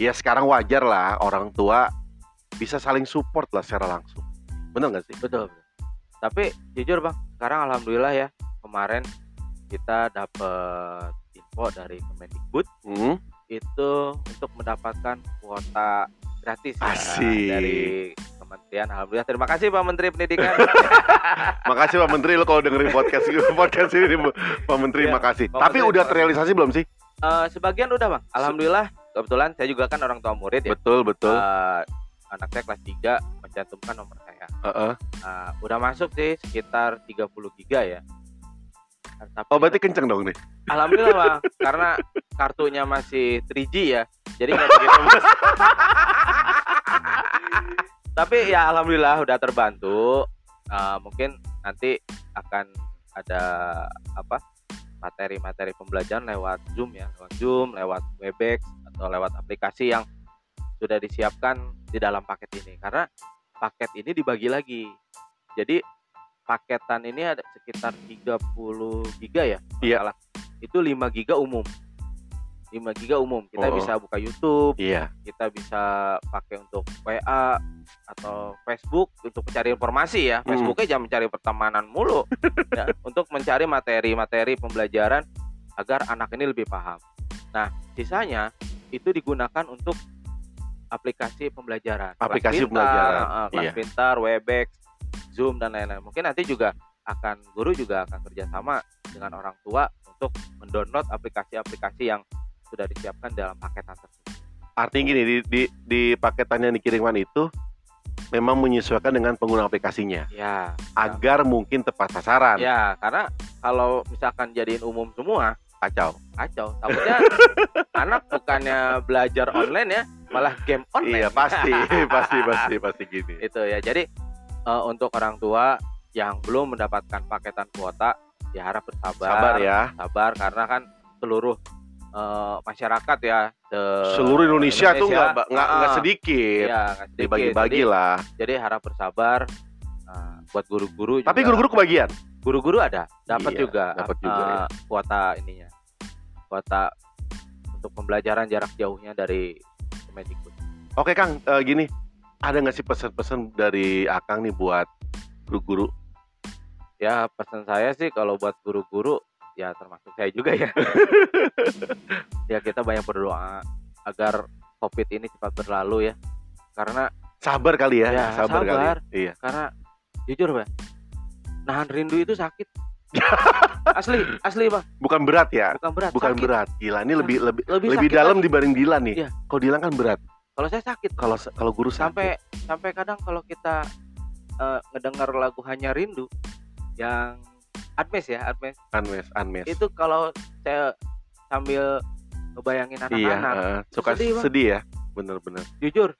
ya 0.00 0.10
sekarang 0.14 0.48
wajar 0.48 0.82
lah 0.82 1.20
orang 1.20 1.52
tua 1.52 1.90
bisa 2.56 2.80
saling 2.80 3.04
support 3.04 3.46
lah 3.52 3.62
secara 3.62 3.98
langsung 3.98 4.24
benar 4.72 4.88
nggak 4.98 5.04
sih 5.10 5.16
betul, 5.20 5.46
betul. 5.46 5.60
Tapi 6.22 6.54
jujur 6.78 7.02
bang, 7.02 7.16
sekarang 7.34 7.66
alhamdulillah 7.66 8.12
ya 8.14 8.26
kemarin 8.62 9.02
kita 9.66 10.06
dapat 10.14 11.10
info 11.34 11.66
dari 11.74 11.98
Kemendikbud 11.98 12.66
Hmm, 12.86 13.18
itu 13.52 13.92
untuk 14.16 14.50
mendapatkan 14.56 15.16
kuota 15.44 16.08
gratis 16.40 16.74
ya, 17.20 17.60
dari 17.60 18.10
Kementerian. 18.16 18.88
Alhamdulillah 18.90 19.26
terima 19.28 19.46
kasih 19.46 19.68
Pak 19.68 19.84
Menteri 19.84 20.08
Pendidikan. 20.10 20.56
makasih 21.70 21.96
Pak 22.02 22.10
Menteri 22.10 22.32
lo 22.34 22.44
kalau 22.44 22.64
dengerin 22.64 22.90
podcast 22.90 23.24
podcast 23.60 23.92
ini 23.92 24.16
Pak 24.64 24.78
Menteri 24.80 25.06
Ya, 25.06 25.12
makasih 25.12 25.46
Pak 25.52 25.60
tapi 25.60 25.78
Menteri, 25.80 25.90
udah 25.92 26.04
terrealisasi 26.08 26.52
belum 26.56 26.72
sih 26.72 26.84
Eh, 27.22 27.46
sebagian 27.54 27.86
udah 27.94 28.18
bang. 28.18 28.22
Alhamdulillah 28.34 28.90
kebetulan 29.14 29.54
saya 29.54 29.70
juga 29.70 29.86
kan 29.86 30.02
orang 30.02 30.18
tua 30.18 30.34
murid 30.34 30.66
ya. 30.66 30.74
betul 30.74 31.06
betul 31.06 31.38
Eh, 31.38 31.80
anak 32.34 32.48
saya 32.50 32.62
kelas 32.66 32.80
3 32.82 33.44
mencantumkan 33.44 33.94
nomor 33.94 34.16
saya. 34.26 34.46
Heeh. 34.64 34.92
Nah, 35.22 35.48
udah 35.62 35.78
masuk 35.78 36.10
sih 36.16 36.34
sekitar 36.42 36.98
30 37.06 37.30
giga 37.60 37.84
ya. 37.86 38.00
Tapi 39.30 39.46
oh 39.48 39.58
berarti 39.62 39.78
kenceng 39.78 40.10
dong 40.10 40.26
nih 40.26 40.36
alhamdulillah 40.66 41.14
bang, 41.14 41.38
karena 41.60 41.90
kartunya 42.34 42.82
masih 42.82 43.44
3G 43.46 43.74
ya, 43.92 44.02
jadi 44.40 44.50
nggak 44.56 44.68
begitu. 44.72 45.02
Tapi 48.12 48.52
ya 48.52 48.68
alhamdulillah 48.68 49.24
udah 49.24 49.36
terbantu. 49.40 50.28
Eh, 50.68 50.96
mungkin 51.04 51.36
nanti 51.64 52.00
akan 52.36 52.68
ada 53.12 53.42
apa 54.16 54.40
materi-materi 55.02 55.76
pembelajaran 55.76 56.24
lewat 56.28 56.60
Zoom 56.72 56.96
ya, 56.96 57.08
lewat 57.18 57.32
Zoom, 57.36 57.68
lewat 57.76 58.02
Webex 58.20 58.62
atau 58.94 59.06
lewat 59.08 59.32
aplikasi 59.36 59.92
yang 59.92 60.04
sudah 60.80 60.96
disiapkan 61.00 61.58
di 61.90 61.98
dalam 62.00 62.24
paket 62.24 62.62
ini. 62.64 62.80
Karena 62.80 63.04
paket 63.56 63.90
ini 64.00 64.10
dibagi 64.16 64.48
lagi. 64.48 64.84
Jadi 65.52 65.80
paketan 66.42 67.06
ini 67.06 67.22
ada 67.22 67.42
sekitar 67.54 67.94
30 68.06 69.02
giga 69.22 69.42
ya. 69.46 69.58
Iya. 69.82 69.96
salah. 70.02 70.16
Itu 70.62 70.78
5 70.78 71.10
giga 71.10 71.38
umum. 71.38 71.62
5 72.72 72.92
giga 72.96 73.20
umum. 73.20 73.44
Kita 73.52 73.68
Oh. 73.68 73.76
bisa 73.76 73.92
buka 74.00 74.16
YouTube, 74.16 74.74
iya 74.80 75.12
kita 75.22 75.52
bisa 75.52 75.82
pakai 76.32 76.56
untuk 76.62 76.82
WA 77.04 77.60
atau 78.08 78.56
Facebook 78.64 79.12
untuk 79.20 79.44
mencari 79.44 79.76
informasi 79.76 80.20
ya. 80.32 80.38
Hmm. 80.40 80.48
Facebooknya 80.56 80.86
jangan 80.96 81.04
mencari 81.04 81.26
pertemanan 81.28 81.84
mulu. 81.84 82.24
ya, 82.78 82.88
untuk 83.04 83.28
mencari 83.28 83.68
materi-materi 83.68 84.56
pembelajaran 84.56 85.22
agar 85.76 86.00
anak 86.08 86.32
ini 86.32 86.48
lebih 86.48 86.64
paham. 86.64 86.96
Nah, 87.52 87.68
sisanya 87.92 88.48
itu 88.88 89.12
digunakan 89.12 89.64
untuk 89.68 89.96
aplikasi 90.92 91.48
pembelajaran. 91.48 92.12
Kelas 92.20 92.28
Aplikasi 92.28 92.68
pintar, 92.68 92.68
pembelajaran, 92.68 93.24
eh, 93.24 93.46
kelas 93.48 93.64
iya. 93.64 93.72
pintar, 93.72 94.14
Webex, 94.20 94.66
Zoom 95.32 95.56
dan 95.58 95.72
lain-lain. 95.72 96.04
Mungkin 96.04 96.22
nanti 96.28 96.44
juga 96.44 96.76
akan 97.02 97.42
guru 97.56 97.74
juga 97.74 98.06
akan 98.06 98.22
kerjasama 98.22 98.78
dengan 99.10 99.34
orang 99.34 99.56
tua 99.66 99.90
untuk 100.06 100.30
mendownload 100.62 101.08
aplikasi-aplikasi 101.10 102.14
yang 102.14 102.22
sudah 102.70 102.86
disiapkan 102.86 103.34
dalam 103.34 103.58
paketan 103.58 103.98
tersebut. 103.98 104.30
artinya 104.72 105.04
gini 105.12 105.22
di, 105.26 105.36
di, 105.44 105.62
di 105.84 106.02
paketan 106.16 106.64
yang 106.64 106.72
dikirimkan 106.72 107.12
itu 107.20 107.52
memang 108.32 108.56
menyesuaikan 108.56 109.12
dengan 109.12 109.36
pengguna 109.36 109.68
aplikasinya 109.68 110.24
Ya, 110.32 110.72
agar 110.96 111.44
mungkin 111.44 111.84
tepat 111.84 112.08
sasaran 112.16 112.56
ya 112.56 112.96
karena 112.96 113.28
kalau 113.60 114.00
misalkan 114.08 114.56
jadiin 114.56 114.80
umum 114.80 115.12
semua 115.12 115.60
kacau 115.76 116.16
kacau. 116.32 116.72
Takutnya 116.80 117.16
anak 118.06 118.22
bukannya 118.30 118.78
belajar 119.04 119.50
online 119.52 119.90
ya, 119.92 120.02
malah 120.32 120.54
game 120.64 120.86
online 120.96 121.26
Iya 121.26 121.30
pasti, 121.34 121.72
pasti, 122.14 122.38
pasti, 122.40 122.74
pasti 122.80 123.04
gini. 123.10 123.34
itu 123.42 123.60
ya 123.60 123.82
jadi 123.84 124.06
eh, 124.62 124.82
untuk 124.84 125.10
orang 125.12 125.36
tua 125.36 125.76
yang 126.12 126.38
belum 126.40 126.76
mendapatkan 126.76 127.24
paketan 127.24 127.68
kuota 127.72 128.12
ya 128.52 128.68
harap 128.68 128.84
bersabar 128.84 129.28
Sabar 129.32 129.54
ya. 129.58 129.80
sabar 129.96 130.30
karena 130.36 130.64
kan 130.68 130.82
seluruh 131.18 131.56
eh, 132.12 132.56
masyarakat 132.60 133.18
ya 133.22 133.38
se- 133.64 134.20
Seluruh 134.20 134.44
Indonesia, 134.44 134.92
tuh 134.92 135.08
nggak 135.08 135.48
nggak 135.48 135.68
ah, 135.72 135.94
sedikit. 135.96 136.66
iya, 136.68 136.84
sedikit. 137.00 137.16
Dibagi-bagi 137.16 137.80
Jadi- 137.80 137.88
lah. 137.88 138.16
jadi 138.36 138.52
harap 138.60 138.80
bersabar 138.84 139.48
eh, 140.04 140.36
buat 140.52 140.66
guru-guru 140.68 141.24
Tapi 141.24 141.40
guru-guru 141.40 141.68
kebagian. 141.72 142.10
guru-guru 142.42 142.82
ada 142.82 143.06
dapat 143.22 143.54
Iya, 143.54 143.60
juga 143.62 143.84
dapat 143.94 144.16
juga, 144.18 144.42
ya. 144.44 144.66
kuota 144.84 145.22
ininya 145.38 145.68
kuota 146.50 146.90
untuk 147.72 147.94
pembelajaran 147.94 148.44
jarak 148.44 148.74
jauhnya 148.74 149.14
dari 149.14 149.56
Kemendikbud 150.06 150.50
Oke 150.92 151.14
Kang, 151.14 151.40
eh, 151.40 151.60
gini, 151.64 151.86
ada 152.42 152.56
nggak 152.58 152.74
sih 152.74 152.82
pesan-pesan 152.82 153.54
dari 153.54 154.04
Akang 154.04 154.42
nih 154.42 154.52
buat 154.52 154.86
guru-guru? 155.44 155.86
ya 156.96 157.26
pesan 157.28 157.66
saya 157.66 157.90
sih 157.92 158.10
kalau 158.10 158.34
buat 158.36 158.54
guru-guru 158.62 159.18
ya 159.52 159.74
termasuk 159.74 160.14
saya 160.14 160.30
juga 160.30 160.54
ya 160.54 160.70
ya 162.52 162.58
kita 162.58 162.78
banyak 162.80 163.02
berdoa 163.02 163.58
agar 164.04 164.46
covid 164.78 165.10
ini 165.10 165.26
cepat 165.28 165.50
berlalu 165.52 166.10
ya 166.10 166.14
karena 166.72 167.10
Sabar 167.36 167.74
kali 167.74 168.06
ya, 168.06 168.08
Ya, 168.08 168.26
sabar, 168.32 168.62
sabar. 168.62 168.96
kali. 169.02 169.18
Iya. 169.18 169.32
karena 169.34 169.64
jujur 170.24 170.48
bang 170.54 170.70
nahan 171.62 171.90
rindu 171.90 172.16
itu 172.16 172.38
sakit 172.38 172.70
asli 173.98 174.22
asli 174.40 174.70
bang 174.70 174.86
Bukan 175.02 175.26
berat 175.26 175.50
ya, 175.50 175.74
bukan 175.74 175.90
berat 175.92 176.12
bukan 176.14 176.32
sakit. 176.32 176.40
berat. 176.40 176.68
Gila, 176.78 177.02
ini 177.02 177.12
lebih 177.12 177.36
lebih 177.42 177.64
lebih, 177.66 177.88
lebih 177.92 178.08
sakit 178.08 178.14
dalam 178.14 178.36
lagi. 178.38 178.44
dibanding 178.46 178.72
Dilan 178.72 179.02
nih. 179.02 179.14
Iya. 179.18 179.28
Kalau 179.44 179.60
Dilan 179.60 179.80
kan 179.82 179.92
berat. 179.92 180.18
Kalau 180.52 180.68
saya 180.68 180.82
sakit 180.84 181.10
Kalau 181.14 181.36
kalau 181.38 181.72
guru 181.72 181.88
sakit. 181.88 182.02
sampai 182.04 182.28
sampai 182.64 182.90
kadang 182.92 183.18
kalau 183.18 183.40
kita 183.42 183.82
eh, 184.54 184.80
ngedengar 184.92 185.32
lagu 185.32 185.60
hanya 185.64 185.90
rindu 185.90 186.28
yang 186.94 187.40
Admes 187.92 188.24
ya 188.24 188.40
Admes 188.46 188.76
Anmes, 188.90 189.26
Anmes. 189.32 189.64
itu 189.64 189.84
kalau 189.92 190.32
saya 190.60 190.92
sambil 191.48 192.00
ngebayangin 192.52 193.00
iya, 193.12 193.36
anak-anak 193.40 193.54
eh, 193.56 193.80
suka 193.88 194.10
Sedih, 194.12 194.32
sedih, 194.40 194.66
ya. 194.76 194.80
Bener-bener. 195.12 195.64
jujur 195.78 196.12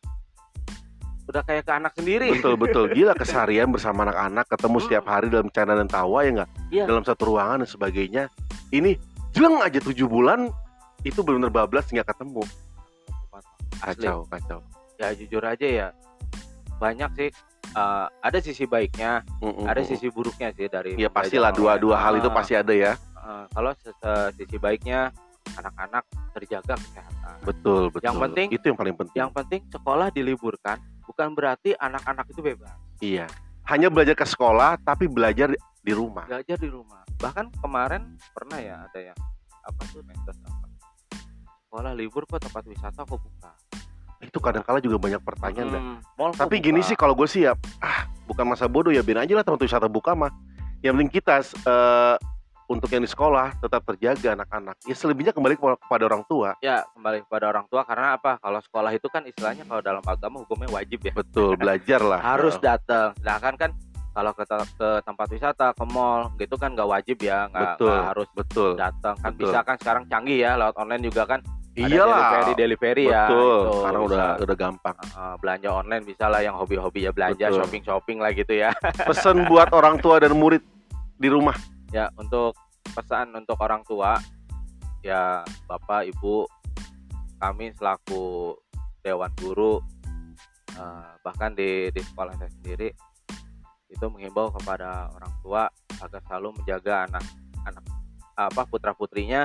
udah 1.23 1.41
kayak 1.47 1.65
ke 1.65 1.73
anak 1.73 1.93
sendiri 1.95 2.29
Betul 2.35 2.59
betul. 2.59 2.85
Gila 2.97 3.15
keseharian 3.15 3.71
bersama 3.71 4.05
anak-anak, 4.05 4.45
ketemu 4.49 4.77
Hmm. 4.77 4.85
setiap 4.85 5.05
hari 5.07 5.27
dalam 5.31 5.49
canda 5.49 5.79
dan 5.79 5.89
tawa 5.89 6.19
ya 6.27 6.31
nggak? 6.35 6.51
Iya. 6.69 6.85
Dalam 6.91 7.05
satu 7.07 7.23
ruangan 7.31 7.62
dan 7.62 7.69
sebagainya. 7.71 8.23
Ini 8.69 8.97
jeleng 9.33 9.62
aja 9.62 9.79
tujuh 9.79 10.09
bulan 10.09 10.51
itu 11.05 11.21
benar-benar 11.23 11.53
bablas 11.55 11.89
nggak 11.89 12.05
ketemu. 12.05 12.43
Asli 13.83 14.05
Kacau, 14.05 14.25
kacau. 14.27 14.61
ya 14.97 15.11
jujur 15.12 15.43
aja 15.43 15.67
ya 15.67 15.89
banyak 16.77 17.11
sih 17.12 17.29
eh, 17.73 18.07
ada 18.09 18.39
sisi 18.39 18.65
baiknya 18.65 19.23
Mm-mm. 19.39 19.65
ada 19.65 19.83
sisi 19.83 20.07
buruknya 20.09 20.51
sih 20.53 20.67
dari 20.67 20.95
Ya 20.95 21.07
pastilah 21.09 21.51
dua 21.51 21.75
dua 21.77 21.97
hal 21.97 22.17
itu 22.17 22.27
Ah, 22.27 22.35
pasti 22.35 22.55
ada 22.55 22.71
ya. 22.71 22.95
eh, 22.95 23.45
kalau 23.49 23.71
sisi 24.33 24.57
baiknya 24.57 25.11
anak-anak 25.53 26.05
terjaga 26.33 26.75
kesehatan 26.77 27.37
Betul 27.43 27.91
betul. 27.91 28.05
Yang 28.05 28.17
penting- 28.21 28.51
itu 28.53 28.65
yang 28.65 28.79
paling 28.79 28.95
penting. 28.95 29.19
yang 29.19 29.31
penting 29.31 29.61
sekolah 29.69 30.09
diliburkan 30.09 30.79
bukan 31.03 31.29
berarti 31.33 31.75
anak-anak 31.77 32.27
itu 32.29 32.41
bebas 32.41 32.73
Iya. 32.99 33.27
Hanya 33.65 33.89
belajar 33.89 34.15
ke 34.15 34.23
sekolah 34.25 34.79
tapi 34.81 35.07
belajar 35.07 35.51
di- 35.81 35.91
rumah. 35.93 36.23
belajar 36.25 36.55
di 36.57 36.67
rumah 36.67 37.03
bahkan 37.19 37.51
kemarin 37.57 38.03
pernah 38.31 38.59
ya 38.59 38.83
ada 38.83 39.01
yang 39.05 39.19
apa 39.61 39.83
tuh 39.89 40.03
medsos 40.03 40.35
apa 40.41 40.67
sekolah 41.65 41.93
libur 41.93 42.23
kok 42.25 42.39
tempat 42.41 42.62
wisata 42.65 43.01
kok 43.01 43.15
buka 43.17 43.51
Itu 44.33 44.41
kadang-kala 44.41 44.81
juga 44.81 44.97
banyak 44.97 45.21
pertanyaan 45.21 45.69
dah. 45.69 45.83
Hmm, 45.85 45.97
mall 46.17 46.33
kok 46.33 46.49
Tapi 46.49 46.56
gini 46.65 46.80
sih 46.80 46.97
kalau 46.97 47.13
gue 47.13 47.28
sih 47.28 47.45
ya, 47.45 47.52
ah 47.85 48.09
bukan 48.25 48.49
masa 48.49 48.65
bodoh 48.65 48.89
ya, 48.89 49.04
biarin 49.04 49.28
aja 49.28 49.37
lah 49.37 49.45
tempat 49.45 49.61
wisata 49.61 49.93
buka 49.93 50.17
mah. 50.17 50.33
Yang 50.80 50.93
penting 50.97 51.11
kita 51.13 51.35
eh, 51.45 52.17
untuk 52.65 52.89
yang 52.89 53.04
di 53.04 53.11
sekolah 53.13 53.61
tetap 53.61 53.85
terjaga 53.85 54.33
anak-anak. 54.33 54.80
Ya 54.89 54.97
selebihnya 54.97 55.37
kembali 55.37 55.61
kepada 55.61 56.09
orang 56.09 56.25
tua. 56.25 56.56
ya 56.65 56.80
kembali 56.97 57.28
kepada 57.28 57.45
orang 57.52 57.69
tua 57.69 57.85
karena 57.85 58.17
apa 58.17 58.41
kalau 58.41 58.56
sekolah 58.65 58.89
itu 58.97 59.04
kan 59.13 59.21
istilahnya 59.28 59.69
kalau 59.69 59.85
dalam 59.85 60.00
agama 60.09 60.41
hukumnya 60.41 60.73
wajib 60.73 61.04
ya 61.04 61.13
Betul, 61.13 61.52
belajar 61.61 62.00
lah. 62.00 62.25
harus 62.25 62.56
Heeh. 62.56 62.65
datang 62.73 63.13
sedangkan 63.21 63.54
kan 63.61 63.71
kalau 64.13 64.33
ke, 64.33 64.45
ke 64.49 64.89
tempat 65.04 65.26
wisata 65.28 65.67
ke 65.76 65.85
mall 65.93 66.33
gitu 66.41 66.56
kan 66.56 66.73
nggak 66.73 66.89
wajib 66.89 67.17
ya 67.21 67.49
nggak 67.52 67.76
harus 67.80 68.28
betul. 68.33 68.73
datang 68.80 69.17
kan 69.21 69.33
Betul. 69.37 69.41
bisa 69.52 69.59
kan 69.61 69.76
sekarang 69.76 70.02
canggih 70.09 70.41
ya 70.41 70.56
lewat 70.56 70.73
online 70.80 71.04
juga 71.04 71.28
kan 71.28 71.41
Iyalah. 71.73 72.45
delivery 72.45 72.52
delivery 72.58 73.04
ya 73.08 73.25
Betul, 73.32 73.41
itu 73.65 73.73
sekarang 73.80 74.02
bisa. 74.04 74.08
udah 74.13 74.28
udah 74.45 74.56
gampang. 74.61 74.97
Uh, 75.17 75.35
belanja 75.41 75.69
online 75.73 76.04
bisa 76.04 76.25
lah 76.28 76.41
yang 76.45 76.54
hobi-hobi 76.56 77.08
ya 77.08 77.13
belanja 77.17 77.49
Betul. 77.49 77.58
shopping 77.65 77.82
shopping 77.82 78.19
lah 78.21 78.30
gitu 78.37 78.52
ya 78.52 78.71
Pesan 79.08 79.49
buat 79.49 79.73
orang 79.73 79.97
tua 80.04 80.21
dan 80.21 80.37
murid 80.37 80.61
di 81.17 81.28
rumah. 81.32 81.56
ya 81.93 82.08
untuk 82.17 82.56
pesan 82.97 83.37
untuk 83.37 83.56
orang 83.61 83.85
tua 83.85 84.17
ya 85.04 85.45
bapak 85.69 86.08
ibu 86.08 86.49
kami 87.37 87.69
selaku 87.76 88.56
dewan 89.04 89.28
guru 89.37 89.76
uh, 90.80 91.13
bahkan 91.21 91.52
di 91.52 91.93
di 91.93 92.00
sekolah 92.00 92.32
saya 92.41 92.49
sendiri 92.49 92.89
itu 93.93 94.04
menghimbau 94.08 94.49
kepada 94.56 95.13
orang 95.13 95.32
tua 95.45 95.63
agar 96.00 96.21
selalu 96.25 96.56
menjaga 96.65 97.04
anak 97.13 97.25
anak 97.69 97.85
apa 98.41 98.63
putra 98.65 98.97
putrinya 98.97 99.45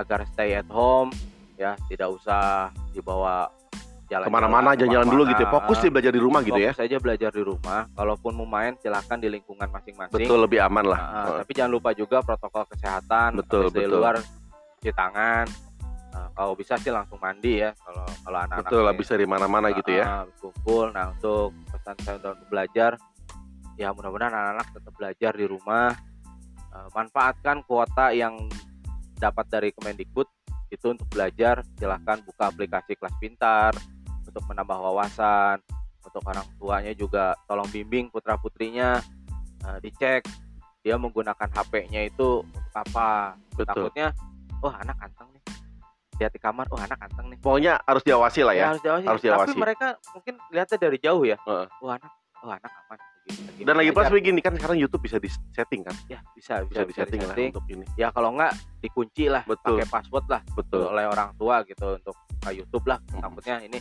agar 0.00 0.24
stay 0.32 0.56
at 0.56 0.66
home 0.72 1.12
ya 1.56 1.76
tidak 1.88 2.08
usah 2.12 2.72
dibawa 2.92 3.48
jalan 4.12 4.26
Ke 4.28 4.32
mana-mana 4.32 4.68
jalan-jalan 4.76 5.08
dulu 5.08 5.22
gitu 5.32 5.42
ya. 5.42 5.48
Fokus 5.48 5.76
dia 5.80 5.90
belajar 5.90 6.12
di 6.12 6.20
rumah 6.20 6.40
gitu 6.44 6.60
ya. 6.60 6.72
saja 6.76 6.96
belajar 7.00 7.30
di 7.32 7.42
rumah 7.42 7.88
kalaupun 7.96 8.32
mau 8.36 8.48
main 8.48 8.76
silahkan 8.78 9.16
di 9.16 9.28
lingkungan 9.32 9.68
masing-masing 9.72 10.28
Betul, 10.28 10.38
lebih 10.44 10.60
aman 10.60 10.84
lah. 10.84 11.00
Nah, 11.00 11.26
tapi 11.40 11.52
jangan 11.56 11.72
lupa 11.72 11.90
juga 11.96 12.20
protokol 12.20 12.68
kesehatan. 12.68 13.40
Betul, 13.40 13.72
betul. 13.72 13.96
luar 13.96 14.20
cuci 14.78 14.92
tangan. 14.92 15.46
Nah, 16.12 16.28
kalau 16.36 16.52
bisa 16.52 16.76
sih 16.76 16.92
langsung 16.92 17.16
mandi 17.16 17.64
ya. 17.64 17.72
Kalau 17.72 18.04
kalau 18.04 18.38
anak-anak 18.44 18.68
Betul, 18.68 18.82
ini, 18.84 18.90
habis 18.92 19.06
dari 19.08 19.26
mana-mana 19.26 19.66
gitu 19.72 19.90
ya. 19.96 20.28
kumpul. 20.36 20.92
Nah 20.92 21.16
untuk 21.16 21.56
pesan 21.72 21.96
saya 22.04 22.16
untuk 22.20 22.48
belajar, 22.52 23.00
ya 23.80 23.88
mudah-mudahan 23.96 24.32
anak-anak 24.36 24.66
tetap 24.76 24.92
belajar 24.92 25.32
di 25.32 25.46
rumah. 25.48 25.88
Eh, 26.72 26.88
manfaatkan 26.92 27.64
kuota 27.64 28.12
yang 28.12 28.36
dapat 29.16 29.46
dari 29.48 29.70
Kemendikbud 29.72 30.41
itu 30.72 30.86
untuk 30.88 31.04
belajar. 31.12 31.60
Silahkan 31.76 32.24
buka 32.24 32.48
aplikasi 32.48 32.96
kelas 32.96 33.12
pintar 33.20 33.76
untuk 34.24 34.42
menambah 34.48 34.80
wawasan. 34.80 35.60
Untuk 36.02 36.24
orang 36.26 36.48
tuanya 36.58 36.92
juga 36.96 37.36
tolong 37.46 37.68
bimbing 37.70 38.10
putra 38.10 38.34
putrinya 38.40 38.98
eh, 39.68 39.78
dicek 39.84 40.26
dia 40.82 40.98
menggunakan 40.98 41.46
HP-nya 41.46 42.10
itu 42.10 42.42
untuk 42.42 42.74
apa. 42.74 43.38
Betul. 43.54 43.86
Takutnya, 43.86 44.10
oh 44.66 44.74
anak 44.74 44.98
anteng 44.98 45.30
nih. 45.30 45.42
Lihat 46.18 46.32
di 46.34 46.40
kamar, 46.42 46.66
oh 46.74 46.78
anak 46.78 46.98
anteng 46.98 47.30
nih. 47.30 47.38
Pokoknya 47.38 47.78
harus 47.86 48.02
diawasi 48.02 48.40
lah 48.42 48.54
ya. 48.54 48.66
harus 48.74 48.82
diawasi. 48.82 49.06
harus 49.06 49.22
diawasi. 49.22 49.54
Tapi 49.54 49.62
mereka 49.62 49.88
mungkin 50.12 50.34
lihatnya 50.50 50.78
dari 50.82 50.98
jauh 50.98 51.22
ya. 51.22 51.38
Heeh. 51.46 51.66
Oh 51.80 51.90
anak, 51.90 52.10
oh 52.42 52.50
anak 52.50 52.70
aman. 52.70 52.98
Begini, 53.22 53.62
Dan 53.62 53.74
lagi 53.78 53.90
plus 53.94 54.10
begini 54.10 54.40
kan 54.42 54.52
sekarang 54.58 54.76
YouTube 54.82 55.02
bisa 55.06 55.16
di 55.22 55.30
setting 55.54 55.86
kan. 55.86 55.94
ya 56.10 56.18
bisa 56.34 56.66
Bisa 56.66 56.82
bisa, 56.82 57.06
di 57.06 57.14
setting 57.14 57.20
lah 57.22 57.34
untuk 57.38 57.66
ini. 57.70 57.86
Ya 57.94 58.10
kalau 58.10 58.34
enggak 58.34 58.52
dikunci 58.82 59.30
lah, 59.30 59.46
Betul. 59.46 59.78
pakai 59.78 59.86
password 59.86 60.26
lah 60.26 60.42
Betul. 60.58 60.90
oleh 60.90 61.06
orang 61.06 61.30
tua 61.38 61.62
gitu 61.62 62.02
untuk 62.02 62.16
ke 62.42 62.50
YouTube 62.50 62.84
lah. 62.90 62.98
Mhm. 63.14 63.22
Takutnya 63.22 63.56
ini 63.62 63.78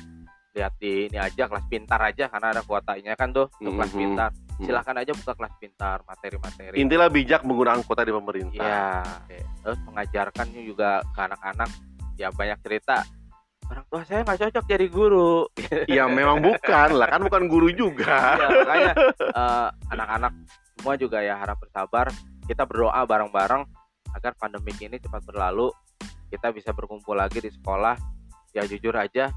lihat 0.52 0.74
di 0.78 1.08
ini 1.08 1.18
aja 1.18 1.48
kelas 1.48 1.66
pintar 1.72 2.00
aja 2.04 2.28
karena 2.28 2.48
ada 2.52 2.62
kuotanya 2.62 3.16
kan 3.18 3.34
tuh 3.34 3.50
untuk 3.58 3.82
kelas 3.82 3.94
pintar. 3.98 4.30
Silahkan 4.62 4.94
aja 5.02 5.12
buka 5.18 5.34
kelas 5.34 5.54
pintar, 5.58 5.98
materi-materi. 6.06 6.76
Intilah 6.78 7.10
bijak 7.10 7.42
menggunakan 7.42 7.82
kuota 7.82 8.06
di 8.06 8.14
pemerintah. 8.14 9.02
Iya. 9.26 9.48
Terus 9.66 9.80
mengajarkannya 9.90 10.62
juga 10.62 11.02
ke 11.10 11.20
anak-anak 11.24 11.70
ya 12.14 12.30
banyak 12.30 12.62
cerita. 12.62 13.02
Orang 13.72 13.88
tua 13.88 14.04
saya 14.04 14.28
nggak 14.28 14.40
cocok 14.44 14.66
jadi 14.68 14.88
guru. 14.92 15.48
Ya 15.88 16.04
memang 16.12 16.44
bukan 16.44 16.90
lah 17.00 17.08
kan 17.08 17.24
bukan 17.24 17.48
guru 17.48 17.72
juga. 17.72 18.36
ya, 18.36 18.48
makanya 18.52 18.94
eh, 19.18 19.68
anak-anak 19.96 20.34
semua 20.76 20.94
juga 21.00 21.24
ya 21.24 21.40
harap 21.40 21.56
bersabar. 21.64 22.12
Kita 22.44 22.68
berdoa 22.68 23.00
bareng-bareng 23.08 23.64
agar 24.12 24.36
pandemik 24.36 24.76
ini 24.84 25.00
cepat 25.00 25.24
berlalu. 25.24 25.72
Kita 26.28 26.52
bisa 26.52 26.76
berkumpul 26.76 27.16
lagi 27.16 27.40
di 27.40 27.48
sekolah. 27.48 27.96
Ya 28.52 28.68
jujur 28.68 28.92
aja, 28.92 29.32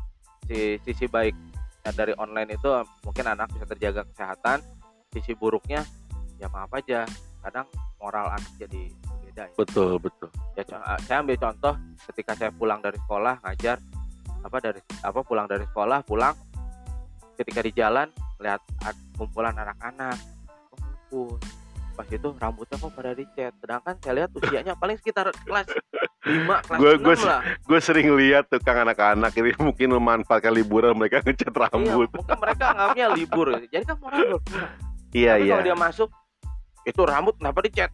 si 0.51 0.83
sisi 0.83 1.07
baik 1.07 1.39
dari 1.95 2.11
online 2.19 2.59
itu 2.59 2.67
mungkin 3.07 3.31
anak 3.31 3.55
bisa 3.55 3.71
terjaga 3.71 4.03
kesehatan. 4.11 4.59
Sisi 5.15 5.39
buruknya 5.39 5.87
ya 6.43 6.51
maaf 6.51 6.75
aja. 6.75 7.07
Kadang 7.39 7.71
moral 8.03 8.35
anak 8.35 8.51
jadi 8.59 8.91
berbeda 9.35 9.51
ya. 9.51 9.55
Betul 9.59 9.99
betul. 9.99 10.31
ya 10.55 10.63
uh, 10.71 10.99
saya 11.03 11.23
ambil 11.23 11.37
contoh 11.39 11.75
ketika 12.11 12.33
saya 12.39 12.51
pulang 12.55 12.79
dari 12.79 12.99
sekolah 13.03 13.43
ngajar 13.43 13.83
apa 14.45 14.57
dari 14.61 14.81
apa 15.01 15.21
pulang 15.25 15.49
dari 15.49 15.65
sekolah 15.65 16.05
pulang. 16.05 16.37
Ketika 17.35 17.65
di 17.65 17.73
jalan 17.73 18.07
melihat 18.39 18.61
ad- 18.85 19.01
kumpulan 19.17 19.57
anak-anak. 19.57 20.15
Oh, 20.71 20.79
ngumpul 20.79 21.41
pas 21.95 22.11
itu 22.11 22.27
rambutnya 22.35 22.75
kok 22.75 22.91
pada 22.91 23.15
dicet. 23.15 23.55
Sedangkan 23.63 23.95
saya 24.03 24.15
lihat 24.19 24.31
usianya 24.35 24.75
paling 24.83 24.99
sekitar 24.99 25.31
kelas 25.47 25.67
5 26.27 26.67
kelas 26.67 26.79
Gua- 26.83 26.99
6 26.99 27.07
gua 27.07 27.15
lah. 27.23 27.41
Gue 27.63 27.79
sering 27.79 28.09
lihat 28.19 28.51
tukang 28.51 28.83
anak-anak 28.83 29.31
ini 29.39 29.55
mungkin 29.71 29.89
memanfaatkan 29.95 30.51
liburan 30.51 30.95
mereka 30.95 31.23
ngecat 31.23 31.51
iya, 31.51 31.61
rambut. 31.71 32.09
mungkin 32.11 32.39
mereka 32.39 32.65
anggapnya 32.75 33.07
libur. 33.15 33.47
Jadi 33.71 33.85
kan 33.87 33.97
moral 34.03 34.43
Iya 35.15 35.39
tapi 35.39 35.47
iya. 35.47 35.53
kalau 35.55 35.63
dia 35.63 35.77
masuk 35.79 36.09
itu 36.83 37.01
rambut 37.07 37.35
kenapa 37.39 37.59
dicet? 37.63 37.91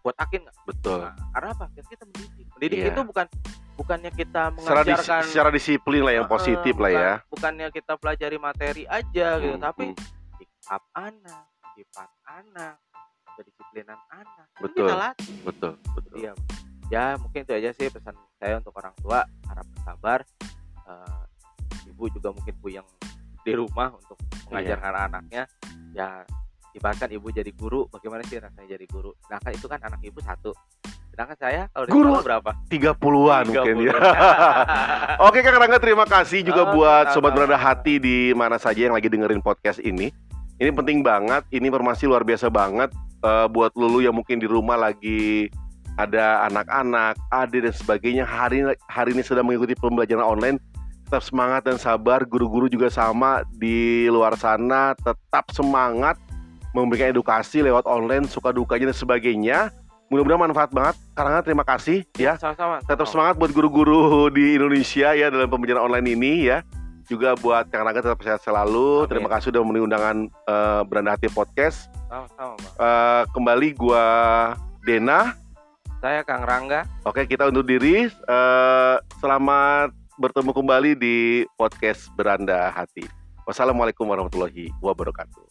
Buat 0.00 0.16
akin 0.16 0.46
nggak? 0.46 0.56
Betul. 0.64 0.98
Nah, 1.02 1.14
karena 1.34 1.48
apa? 1.50 1.64
Kita 1.74 2.04
mendidik. 2.06 2.46
Mendidik 2.54 2.78
Iya. 2.78 2.88
itu 2.94 3.00
bukan 3.02 3.26
bukannya 3.80 4.12
kita 4.12 4.52
Secara, 4.52 4.84
dis- 4.84 4.92
mengajarkan 4.92 5.22
secara 5.24 5.48
disiplin 5.50 6.02
lah 6.02 6.14
yang 6.14 6.28
positif 6.28 6.74
lah 6.76 6.90
ya. 6.90 7.10
bukan- 7.16 7.30
bukannya 7.32 7.66
kita 7.72 7.92
pelajari 7.96 8.36
materi 8.36 8.84
aja 8.84 9.28
gitu 9.38 9.56
Hmm, 9.56 9.64
tapi 9.64 9.84
hmm. 9.88 9.98
sikap 10.36 10.82
anak 10.92 11.44
sifat 11.72 12.10
anak 12.28 12.74
kedisiplinan 13.32 13.96
anak 14.10 14.46
Betul. 14.58 14.84
kita 14.84 14.94
latih 14.94 15.36
Betul, 15.42 15.72
betul. 15.90 16.14
Iya. 16.14 16.32
Ya 16.90 17.04
mungkin 17.16 17.40
itu 17.40 17.52
aja 17.54 17.70
sih 17.70 17.86
pesan 17.86 18.12
saya 18.36 18.58
untuk 18.58 18.74
orang 18.74 18.92
tua 18.98 19.22
harap 19.46 19.64
bersabar. 19.70 20.26
Eh, 20.82 21.22
ibu 21.86 22.10
juga 22.10 22.34
mungkin 22.34 22.54
puyeng 22.58 22.84
di 23.40 23.52
rumah 23.54 23.94
untuk 23.94 24.18
mengajarkan 24.44 24.92
anaknya. 25.08 25.46
Ya 25.90 26.26
ibaratkan 26.70 27.08
ibu 27.08 27.30
jadi 27.30 27.48
guru, 27.50 27.86
bagaimana 27.86 28.26
sih 28.26 28.36
rasanya 28.36 28.74
jadi 28.74 28.86
guru? 28.86 29.14
Sedangkan 29.22 29.52
itu 29.54 29.66
kan 29.66 29.80
anak 29.80 30.02
ibu 30.02 30.18
satu. 30.18 30.50
Sedangkan 31.10 31.36
saya 31.36 31.62
kalau 31.74 31.84
di 31.86 31.92
Guru 31.92 32.10
berapa? 32.22 32.50
30-an 32.70 33.44
mungkin 33.50 33.76
ya. 33.82 33.94
30. 35.18 35.26
Oke 35.28 35.38
Kang 35.42 35.56
Rangga 35.58 35.78
terima 35.82 36.06
kasih 36.06 36.40
juga 36.46 36.70
Oke, 36.70 36.74
buat 36.78 37.04
sama-sama. 37.10 37.14
sobat 37.14 37.32
berada 37.34 37.58
hati 37.58 37.98
di 37.98 38.16
mana 38.32 38.56
saja 38.56 38.88
yang 38.88 38.94
lagi 38.94 39.10
dengerin 39.10 39.42
podcast 39.42 39.82
ini. 39.82 40.14
Ini 40.60 40.70
penting 40.76 41.00
banget, 41.00 41.48
ini 41.50 41.72
informasi 41.72 42.04
luar 42.04 42.20
biasa 42.20 42.52
banget 42.52 42.92
eh, 43.24 43.46
buat 43.48 43.72
lulu 43.74 44.04
yang 44.04 44.12
mungkin 44.12 44.36
di 44.38 44.44
rumah 44.44 44.76
lagi 44.76 45.48
ada 45.98 46.48
anak-anak, 46.48 47.20
adik 47.28 47.68
dan 47.68 47.74
sebagainya 47.76 48.24
hari 48.24 48.64
hari 48.88 49.10
ini 49.12 49.20
sedang 49.20 49.44
mengikuti 49.48 49.76
pembelajaran 49.76 50.24
online. 50.24 50.56
Tetap 51.10 51.26
semangat 51.26 51.66
dan 51.66 51.74
sabar, 51.74 52.22
guru-guru 52.22 52.70
juga 52.70 52.86
sama 52.86 53.42
di 53.58 54.06
luar 54.06 54.38
sana 54.38 54.94
tetap 54.94 55.50
semangat 55.50 56.14
memberikan 56.70 57.10
edukasi 57.10 57.66
lewat 57.66 57.82
online, 57.90 58.30
suka 58.30 58.54
dukanya 58.54 58.94
dan 58.94 58.96
sebagainya. 58.96 59.58
Mudah-mudahan 60.10 60.50
manfaat 60.50 60.70
banget. 60.74 60.98
Karena 61.14 61.38
terima 61.38 61.62
kasih 61.62 62.02
ya 62.18 62.34
Sama-sama. 62.34 62.82
tetap 62.82 63.06
semangat 63.06 63.38
buat 63.38 63.54
guru-guru 63.54 64.26
di 64.34 64.58
Indonesia 64.58 65.14
ya 65.14 65.30
dalam 65.30 65.46
pembelajaran 65.46 65.86
online 65.86 66.18
ini 66.18 66.50
ya. 66.50 66.66
Juga 67.06 67.38
buat 67.38 67.70
Kang 67.70 67.86
Rangga 67.86 68.02
tetap 68.02 68.18
sehat 68.18 68.42
selalu. 68.42 69.06
Amin. 69.06 69.10
Terima 69.14 69.28
kasih 69.30 69.54
sudah 69.54 69.62
memenuhi 69.62 69.86
undangan 69.86 70.16
eh, 70.26 70.80
Beranda 70.90 71.14
Hati 71.14 71.30
Podcast. 71.30 71.86
Sama-sama. 72.10 72.58
Eh, 72.58 73.22
kembali 73.30 73.68
gua 73.78 74.04
Dena. 74.82 75.38
Saya 76.02 76.26
Kang 76.26 76.42
Rangga. 76.42 76.90
Oke, 77.06 77.30
kita 77.30 77.46
undur 77.46 77.62
diri. 77.62 78.10
Eh, 78.10 78.96
selamat 79.22 79.94
bertemu 80.18 80.50
kembali 80.50 80.90
di 80.98 81.46
podcast 81.54 82.10
Beranda 82.18 82.74
Hati. 82.74 83.06
Wassalamualaikum 83.46 84.10
warahmatullahi 84.10 84.74
wabarakatuh. 84.82 85.46